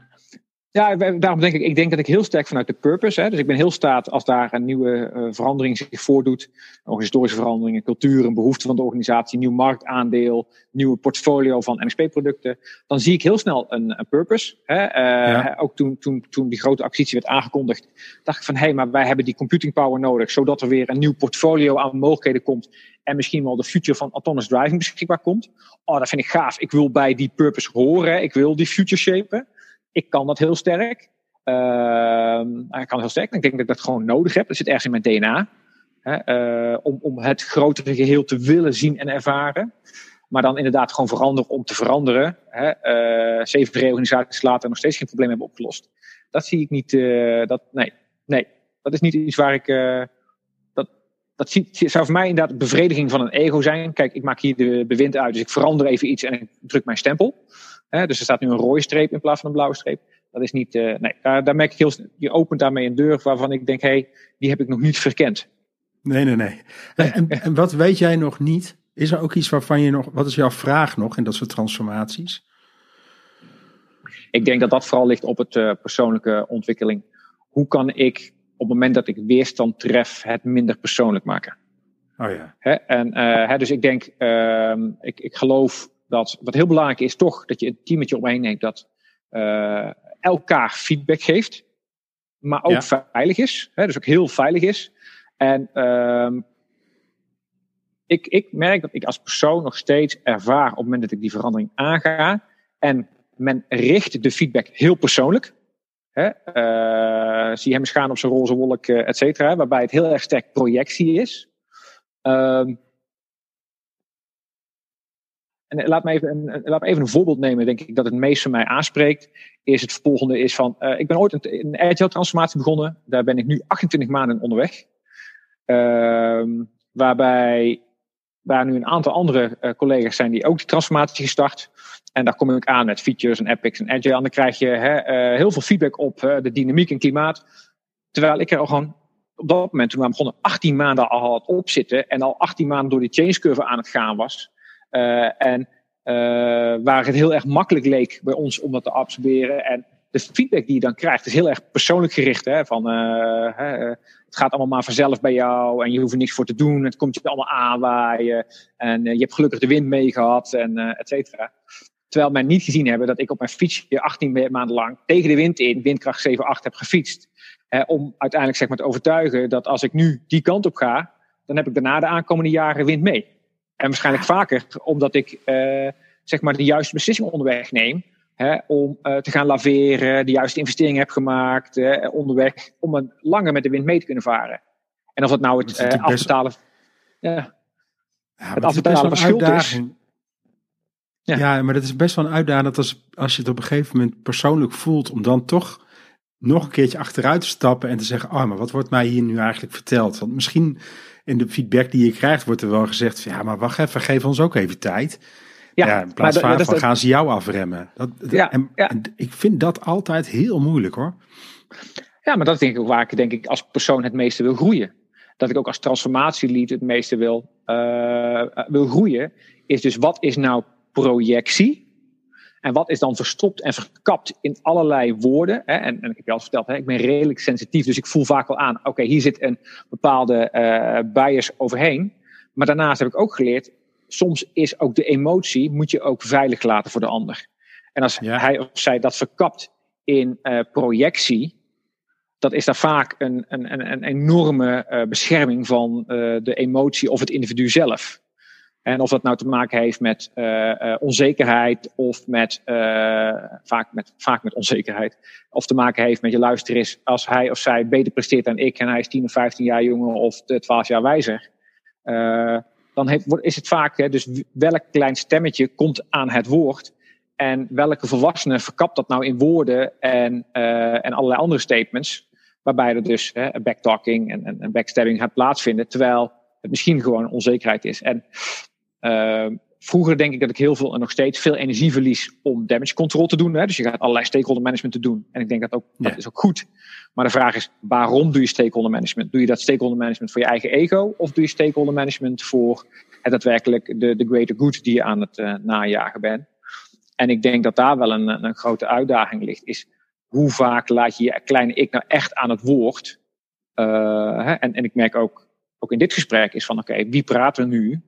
[0.78, 3.40] ja, daarom denk ik, ik denk dat ik heel sterk vanuit de purpose, hè, dus
[3.40, 6.50] ik ben heel staat als daar een nieuwe uh, verandering zich voordoet,
[6.84, 13.00] organisatorische veranderingen, cultuur, een behoefte van de organisatie, nieuw marktaandeel, nieuwe portfolio van MSP-producten, dan
[13.00, 14.56] zie ik heel snel een, een purpose.
[14.66, 14.84] Hè.
[14.84, 15.56] Uh, ja.
[15.60, 17.88] Ook toen, toen, toen die grote acquisitie werd aangekondigd,
[18.24, 20.90] dacht ik van hé, hey, maar wij hebben die computing power nodig, zodat er weer
[20.90, 22.70] een nieuw portfolio aan mogelijkheden komt
[23.04, 25.50] en misschien wel de future van autonomous driving beschikbaar komt.
[25.86, 26.60] Oh, dat vind ik gaaf.
[26.60, 29.48] Ik wil bij die purpose horen, ik wil die future shapen.
[29.92, 31.10] Ik kan dat heel sterk.
[31.46, 32.42] Uh,
[32.82, 33.34] ik kan heel sterk.
[33.34, 34.48] Ik denk dat ik dat gewoon nodig heb.
[34.48, 35.50] Dat zit ergens in mijn DNA.
[36.02, 39.74] Hè, uh, om, om het grotere geheel te willen zien en ervaren.
[40.30, 42.38] Maar dan inderdaad gewoon veranderen om te veranderen.
[42.50, 42.68] Hè,
[43.40, 45.90] uh, zeven reorganisaties later nog steeds geen probleem hebben opgelost.
[46.32, 46.94] Dat zie ik niet.
[46.94, 47.94] Uh, dat, nee,
[48.26, 48.48] nee,
[48.82, 49.66] dat is niet iets waar ik.
[50.74, 50.90] dat,
[51.36, 53.94] dat ziet, zou voor mij inderdaad bevrediging van een ego zijn.
[53.94, 56.86] Kijk, ik maak hier de bewind uit, dus ik verander even iets en ik druk
[56.86, 57.46] mijn stempel.
[57.90, 60.02] Hè, dus er staat nu een rode streep in plaats van een blauwe streep.
[60.32, 63.20] Dat is niet, uh, nee, daar, daar, merk ik heel, je opent daarmee een deur
[63.24, 65.48] waarvan ik denk, hé, hey, die heb ik nog niet verkend.
[66.02, 66.62] Nee, nee, nee.
[67.14, 68.78] En, en, wat weet jij nog niet?
[68.94, 71.50] Is er ook iets waarvan je nog, wat is jouw vraag nog in dat soort
[71.50, 72.46] transformaties?
[74.32, 77.04] Ik denk dat dat vooral ligt op het uh, persoonlijke ontwikkeling.
[77.50, 81.58] Hoe kan ik op het moment dat ik weerstand tref, het minder persoonlijk maken?
[82.18, 82.56] Oh ja.
[82.60, 82.72] Hè?
[82.72, 87.16] En, uh, hè, dus ik denk, uh, ik, ik geloof dat wat heel belangrijk is,
[87.16, 88.90] toch dat je een team met je omheen neemt dat
[89.32, 91.64] uh, elkaar feedback geeft,
[92.38, 93.72] maar ook veilig is.
[93.74, 94.92] Hè, dus ook heel veilig is.
[95.38, 96.32] En uh,
[98.06, 101.22] ik, ik merk dat ik als persoon nog steeds ervaar op het moment dat ik
[101.22, 102.44] die verandering aanga.
[102.80, 105.54] En men richt de feedback heel persoonlijk.
[106.12, 109.56] Hè, uh, zie hem gaan op zijn roze wolk, uh, et cetera.
[109.56, 111.50] Waarbij het heel erg sterk projectie is.
[112.24, 112.66] Uh,
[115.68, 118.14] en laat me, even een, laat me even een voorbeeld nemen, denk ik, dat het
[118.14, 119.30] meest van mij aanspreekt.
[119.64, 122.98] Is het volgende is van, uh, ik ben ooit een, agile transformatie begonnen.
[123.06, 124.84] Daar ben ik nu 28 maanden onderweg.
[125.66, 126.44] Uh,
[126.92, 127.82] waarbij,
[128.42, 131.70] waar nu een aantal andere uh, collega's zijn die ook die transformatie gestart.
[132.14, 134.16] En daar kom ik aan met features en epics en agile.
[134.16, 137.46] En dan krijg je hè, heel veel feedback op de dynamiek en klimaat.
[138.12, 138.96] Terwijl ik er al gewoon
[139.36, 142.08] op dat moment, toen we begonnen, 18 maanden al had opzitten.
[142.08, 144.52] En al 18 maanden door die change curve aan het gaan was.
[144.92, 145.68] Uh, en
[146.84, 149.66] waar het heel erg makkelijk leek bij ons om dat te absorberen.
[149.66, 152.46] En de feedback die je dan krijgt is heel erg persoonlijk gericht.
[152.46, 152.66] Hè?
[152.66, 153.60] Van, uh,
[154.26, 156.84] het gaat allemaal maar vanzelf bij jou en je hoeft er niks voor te doen.
[156.84, 158.46] Het komt je allemaal aanwaaien
[158.78, 161.52] en je hebt gelukkig de wind mee gehad en et cetera.
[162.08, 165.36] Terwijl men niet gezien hebben dat ik op mijn fietsje 18 maanden lang tegen de
[165.36, 167.30] wind in, windkracht 7, 8 heb gefietst.
[167.86, 171.12] om uiteindelijk zeg maar te overtuigen dat als ik nu die kant op ga,
[171.46, 173.37] dan heb ik daarna de aankomende jaren wind mee.
[173.78, 175.88] En waarschijnlijk vaker omdat ik uh,
[176.24, 178.04] zeg maar de juiste beslissing onderweg neem.
[178.36, 182.54] Hè, om uh, te gaan laveren, de juiste investeringen heb gemaakt hè, onderweg.
[182.80, 184.62] Om een langer met de wind mee te kunnen varen.
[185.14, 186.54] En of het nou het uh, afbetalen.
[187.20, 187.56] Ja,
[188.38, 189.82] ja, het afbetalen van schuld is.
[191.22, 191.38] Ja.
[191.38, 193.64] ja, maar dat is best wel een uitdaging dat als, als je het op een
[193.64, 195.86] gegeven moment persoonlijk voelt, om dan toch
[196.40, 199.22] nog een keertje achteruit te stappen en te zeggen, oh, maar wat wordt mij hier
[199.22, 200.20] nu eigenlijk verteld?
[200.20, 200.78] Want misschien
[201.26, 204.26] in de feedback die je krijgt, wordt er wel gezegd, ja, maar wacht even, geef
[204.26, 205.20] ons ook even tijd.
[205.74, 207.90] Ja, ja in plaats van, van gaan ze jou afremmen.
[207.96, 211.14] Dat, ja, en, en, ik vind dat altijd heel moeilijk hoor.
[212.24, 214.44] Ja, maar dat is denk ik ook waar ik denk ik als persoon het meeste
[214.44, 214.94] wil groeien.
[215.38, 219.32] Dat ik ook als transformatielead het meeste wil, uh, wil groeien.
[219.66, 221.87] Is dus wat is nou projectie?
[222.62, 225.64] En wat is dan verstopt en verkapt in allerlei woorden?
[225.66, 225.76] Hè?
[225.76, 228.26] En, en, ik heb je al verteld, hè, ik ben redelijk sensitief, dus ik voel
[228.26, 232.14] vaak al aan, oké, hier zit een bepaalde uh, bias overheen.
[232.54, 233.72] Maar daarnaast heb ik ook geleerd,
[234.08, 237.48] soms is ook de emotie, moet je ook veilig laten voor de ander.
[237.94, 239.72] En als hij of zij dat verkapt
[240.04, 241.56] in uh, projectie,
[242.40, 246.04] dat is daar vaak een, een, een, een enorme uh, bescherming van
[246.44, 248.22] de emotie of het individu zelf.
[248.88, 254.14] En of dat nou te maken heeft met uh, onzekerheid of met, uh, vaak met,
[254.18, 255.18] vaak met onzekerheid.
[255.50, 258.58] Of te maken heeft met je luister is, als hij of zij beter presteert dan
[258.58, 261.50] ik en hij is 10 of 15 jaar jonger of 12 jaar wijzer.
[262.94, 266.94] dan heeft, is het vaak, hè, dus welk klein stemmetje komt aan het woord.
[267.36, 270.46] En welke volwassene verkapt dat nou in woorden en,
[271.02, 272.30] en allerlei andere statements.
[272.64, 275.88] Waarbij er dus hè, backtalking en, en, en backstabbing gaat plaatsvinden.
[275.88, 278.02] Terwijl het misschien gewoon onzekerheid is.
[278.02, 278.24] En
[279.80, 282.94] vroeger denk ik dat ik heel veel en nog steeds veel energie verlies om damage
[282.94, 283.54] control te doen.
[283.54, 283.66] Hè?
[283.66, 285.28] Dus je gaat allerlei stakeholder management te doen.
[285.32, 286.66] En ik denk dat ook, dat is ook goed.
[287.14, 289.32] Maar de vraag is, waarom doe je stakeholder management?
[289.32, 291.14] Doe je dat stakeholder management voor je eigen ego?
[291.18, 292.86] Of doe je stakeholder management voor
[293.22, 296.46] het daadwerkelijk de, de greater good die je aan het uh, najagen bent?
[297.16, 299.64] En ik denk dat daar wel een, een grote uitdaging ligt.
[299.64, 299.88] Is
[300.28, 303.20] hoe vaak laat je je kleine ik nou echt aan het woord?
[303.76, 304.54] Uh, hè?
[304.54, 305.48] En, en ik merk ook,
[305.80, 308.02] ook in dit gesprek is van oké, okay, wie praat er nu?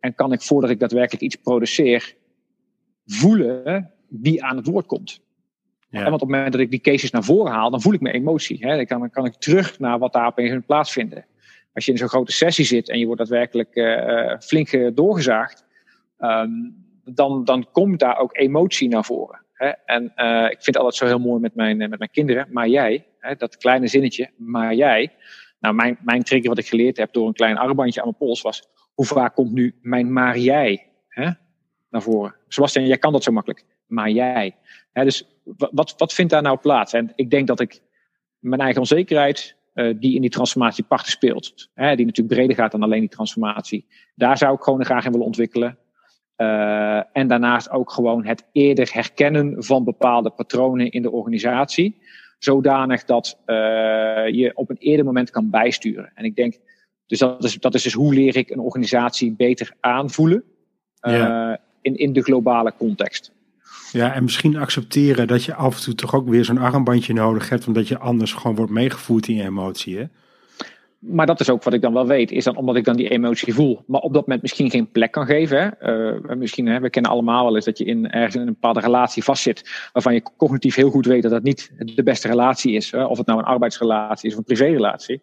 [0.00, 2.14] En kan ik voordat ik daadwerkelijk iets produceer,
[3.06, 5.20] voelen wie aan het woord komt.
[5.90, 6.02] Ja.
[6.02, 8.14] want op het moment dat ik die cases naar voren haal, dan voel ik mijn
[8.14, 8.66] emotie.
[8.66, 8.76] Hè.
[8.76, 11.26] Dan, kan, dan kan ik terug naar wat daar opeens plaatsvinden.
[11.72, 15.64] Als je in zo'n grote sessie zit en je wordt daadwerkelijk uh, flink doorgezaagd,
[16.18, 19.44] um, dan, dan komt daar ook emotie naar voren.
[19.52, 19.68] Hè.
[19.68, 22.46] En uh, ik vind het altijd zo heel mooi met mijn, met mijn kinderen.
[22.50, 25.12] Maar jij, hè, dat kleine zinnetje, maar jij.
[25.60, 28.42] Nou, mijn, mijn trigger wat ik geleerd heb door een klein armbandje aan mijn pols
[28.42, 28.62] was
[28.98, 31.30] hoe vaak komt nu mijn maar jij hè,
[31.90, 32.34] naar voren?
[32.48, 33.64] Sebastian, jij kan dat zo makkelijk.
[33.86, 34.56] Maar jij.
[34.92, 36.92] Hè, dus wat, wat vindt daar nou plaats?
[36.92, 37.80] En ik denk dat ik
[38.38, 42.70] mijn eigen onzekerheid, uh, die in die transformatie parten speelt, hè, die natuurlijk breder gaat
[42.70, 45.78] dan alleen die transformatie, daar zou ik gewoon graag in willen ontwikkelen.
[46.36, 52.02] Uh, en daarnaast ook gewoon het eerder herkennen van bepaalde patronen in de organisatie.
[52.38, 53.56] Zodanig dat uh,
[54.28, 56.12] je op een eerder moment kan bijsturen.
[56.14, 56.58] En ik denk
[57.08, 60.42] dus dat is, dat is dus hoe leer ik een organisatie beter aanvoelen
[61.02, 63.32] uh, in, in de globale context.
[63.92, 67.48] Ja, en misschien accepteren dat je af en toe toch ook weer zo'n armbandje nodig
[67.48, 69.98] hebt, omdat je anders gewoon wordt meegevoerd in je emotie.
[69.98, 70.04] Hè?
[70.98, 73.08] Maar dat is ook wat ik dan wel weet, is dan omdat ik dan die
[73.08, 75.76] emotie voel, maar op dat moment misschien geen plek kan geven.
[75.78, 76.12] Hè?
[76.16, 78.80] Uh, misschien, hè, we kennen allemaal wel eens dat je in, ergens in een bepaalde
[78.80, 82.90] relatie vastzit, waarvan je cognitief heel goed weet dat dat niet de beste relatie is.
[82.90, 83.04] Hè?
[83.04, 85.22] Of het nou een arbeidsrelatie is of een privérelatie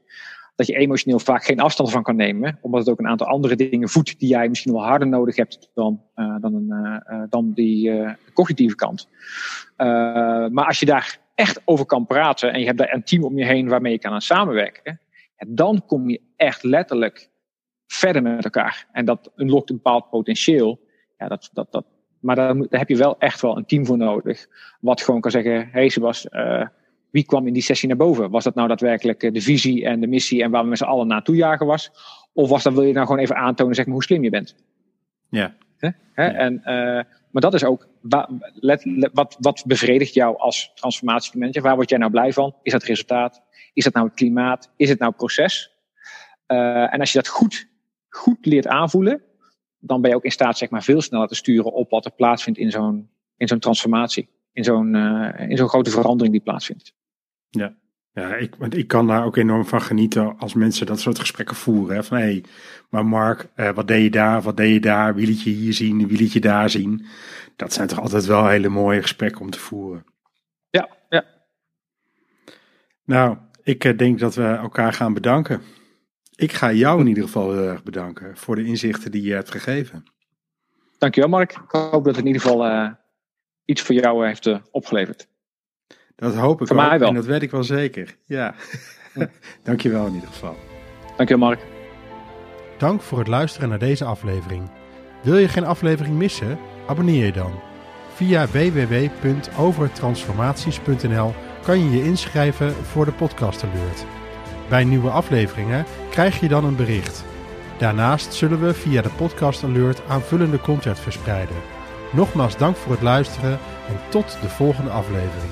[0.55, 2.57] dat je emotioneel vaak geen afstand van kan nemen.
[2.61, 5.69] Omdat het ook een aantal andere dingen voedt die jij misschien wel harder nodig hebt
[5.73, 7.91] dan, uh, dan, een, uh, dan die
[8.33, 9.09] cognitieve kant.
[10.51, 13.37] maar als je daar echt over kan praten en je hebt daar een team om
[13.37, 14.99] je heen waarmee je kan aan samenwerken,
[15.47, 17.29] dan kom je echt letterlijk
[17.87, 18.87] verder met elkaar.
[18.91, 20.79] En dat unlockt een bepaald potentieel.
[21.17, 21.85] Ja, dat, dat, dat,
[22.19, 24.47] maar daar, heb je wel echt wel een team voor nodig.
[24.79, 26.27] Wat gewoon kan zeggen, hey Sebas,
[27.15, 28.29] wie kwam in die sessie naar boven?
[28.29, 30.83] Was dat nou daadwerkelijk eh, de visie en de missie en waar we met z'n
[30.83, 31.91] allen naartoe jagen was?
[32.33, 34.55] Of was dat, wil je nou gewoon even aantonen zeg maar, hoe slim je bent?
[35.29, 35.55] Ja.
[36.13, 36.65] En, uh,
[37.31, 37.87] maar dat is ook,
[38.53, 41.61] let, let, wat, wat bevredigt jou als transformatiemanager?
[41.61, 42.55] Waar word jij nou blij van?
[42.63, 43.41] Is dat resultaat?
[43.73, 44.71] Is dat nou het klimaat?
[44.75, 45.71] Is het nou het proces?
[46.47, 47.67] Uh, en als je dat goed,
[48.09, 49.21] goed leert aanvoelen,
[49.79, 52.11] dan ben je ook in staat zeg maar, veel sneller te sturen op wat er
[52.11, 54.29] plaatsvindt in zo'n in zo'n transformatie.
[54.53, 54.95] In zo'n
[55.37, 56.93] in zo'n grote verandering die plaatsvindt.
[57.55, 57.75] Ja,
[58.13, 61.55] ja ik, want ik kan daar ook enorm van genieten als mensen dat soort gesprekken
[61.55, 61.95] voeren.
[61.95, 62.03] Hè?
[62.03, 62.43] Van hé, hey,
[62.89, 66.07] maar Mark, wat deed je daar, wat deed je daar, wie liet je hier zien,
[66.07, 67.05] wie liet je daar zien.
[67.55, 70.05] Dat zijn toch altijd wel hele mooie gesprekken om te voeren.
[70.69, 71.25] Ja, ja.
[73.05, 75.61] Nou, ik denk dat we elkaar gaan bedanken.
[76.35, 79.51] Ik ga jou in ieder geval heel erg bedanken voor de inzichten die je hebt
[79.51, 80.03] gegeven.
[80.97, 81.51] Dankjewel Mark.
[81.51, 82.91] Ik hoop dat het in ieder geval uh,
[83.65, 85.27] iets voor jou heeft uh, opgeleverd.
[86.15, 87.07] Dat hoop ik voor ook mij wel.
[87.07, 88.15] en dat weet ik wel zeker.
[88.25, 88.53] Ja,
[89.63, 90.55] dankjewel in ieder geval.
[91.17, 91.59] Dankjewel Mark.
[92.77, 94.69] Dank voor het luisteren naar deze aflevering.
[95.23, 96.57] Wil je geen aflevering missen?
[96.87, 97.59] Abonneer je dan.
[98.13, 104.05] Via www.overtransformaties.nl kan je je inschrijven voor de podcast alert.
[104.69, 107.25] Bij nieuwe afleveringen krijg je dan een bericht.
[107.77, 111.55] Daarnaast zullen we via de podcast alert aanvullende content verspreiden.
[112.11, 115.51] Nogmaals dank voor het luisteren en tot de volgende aflevering.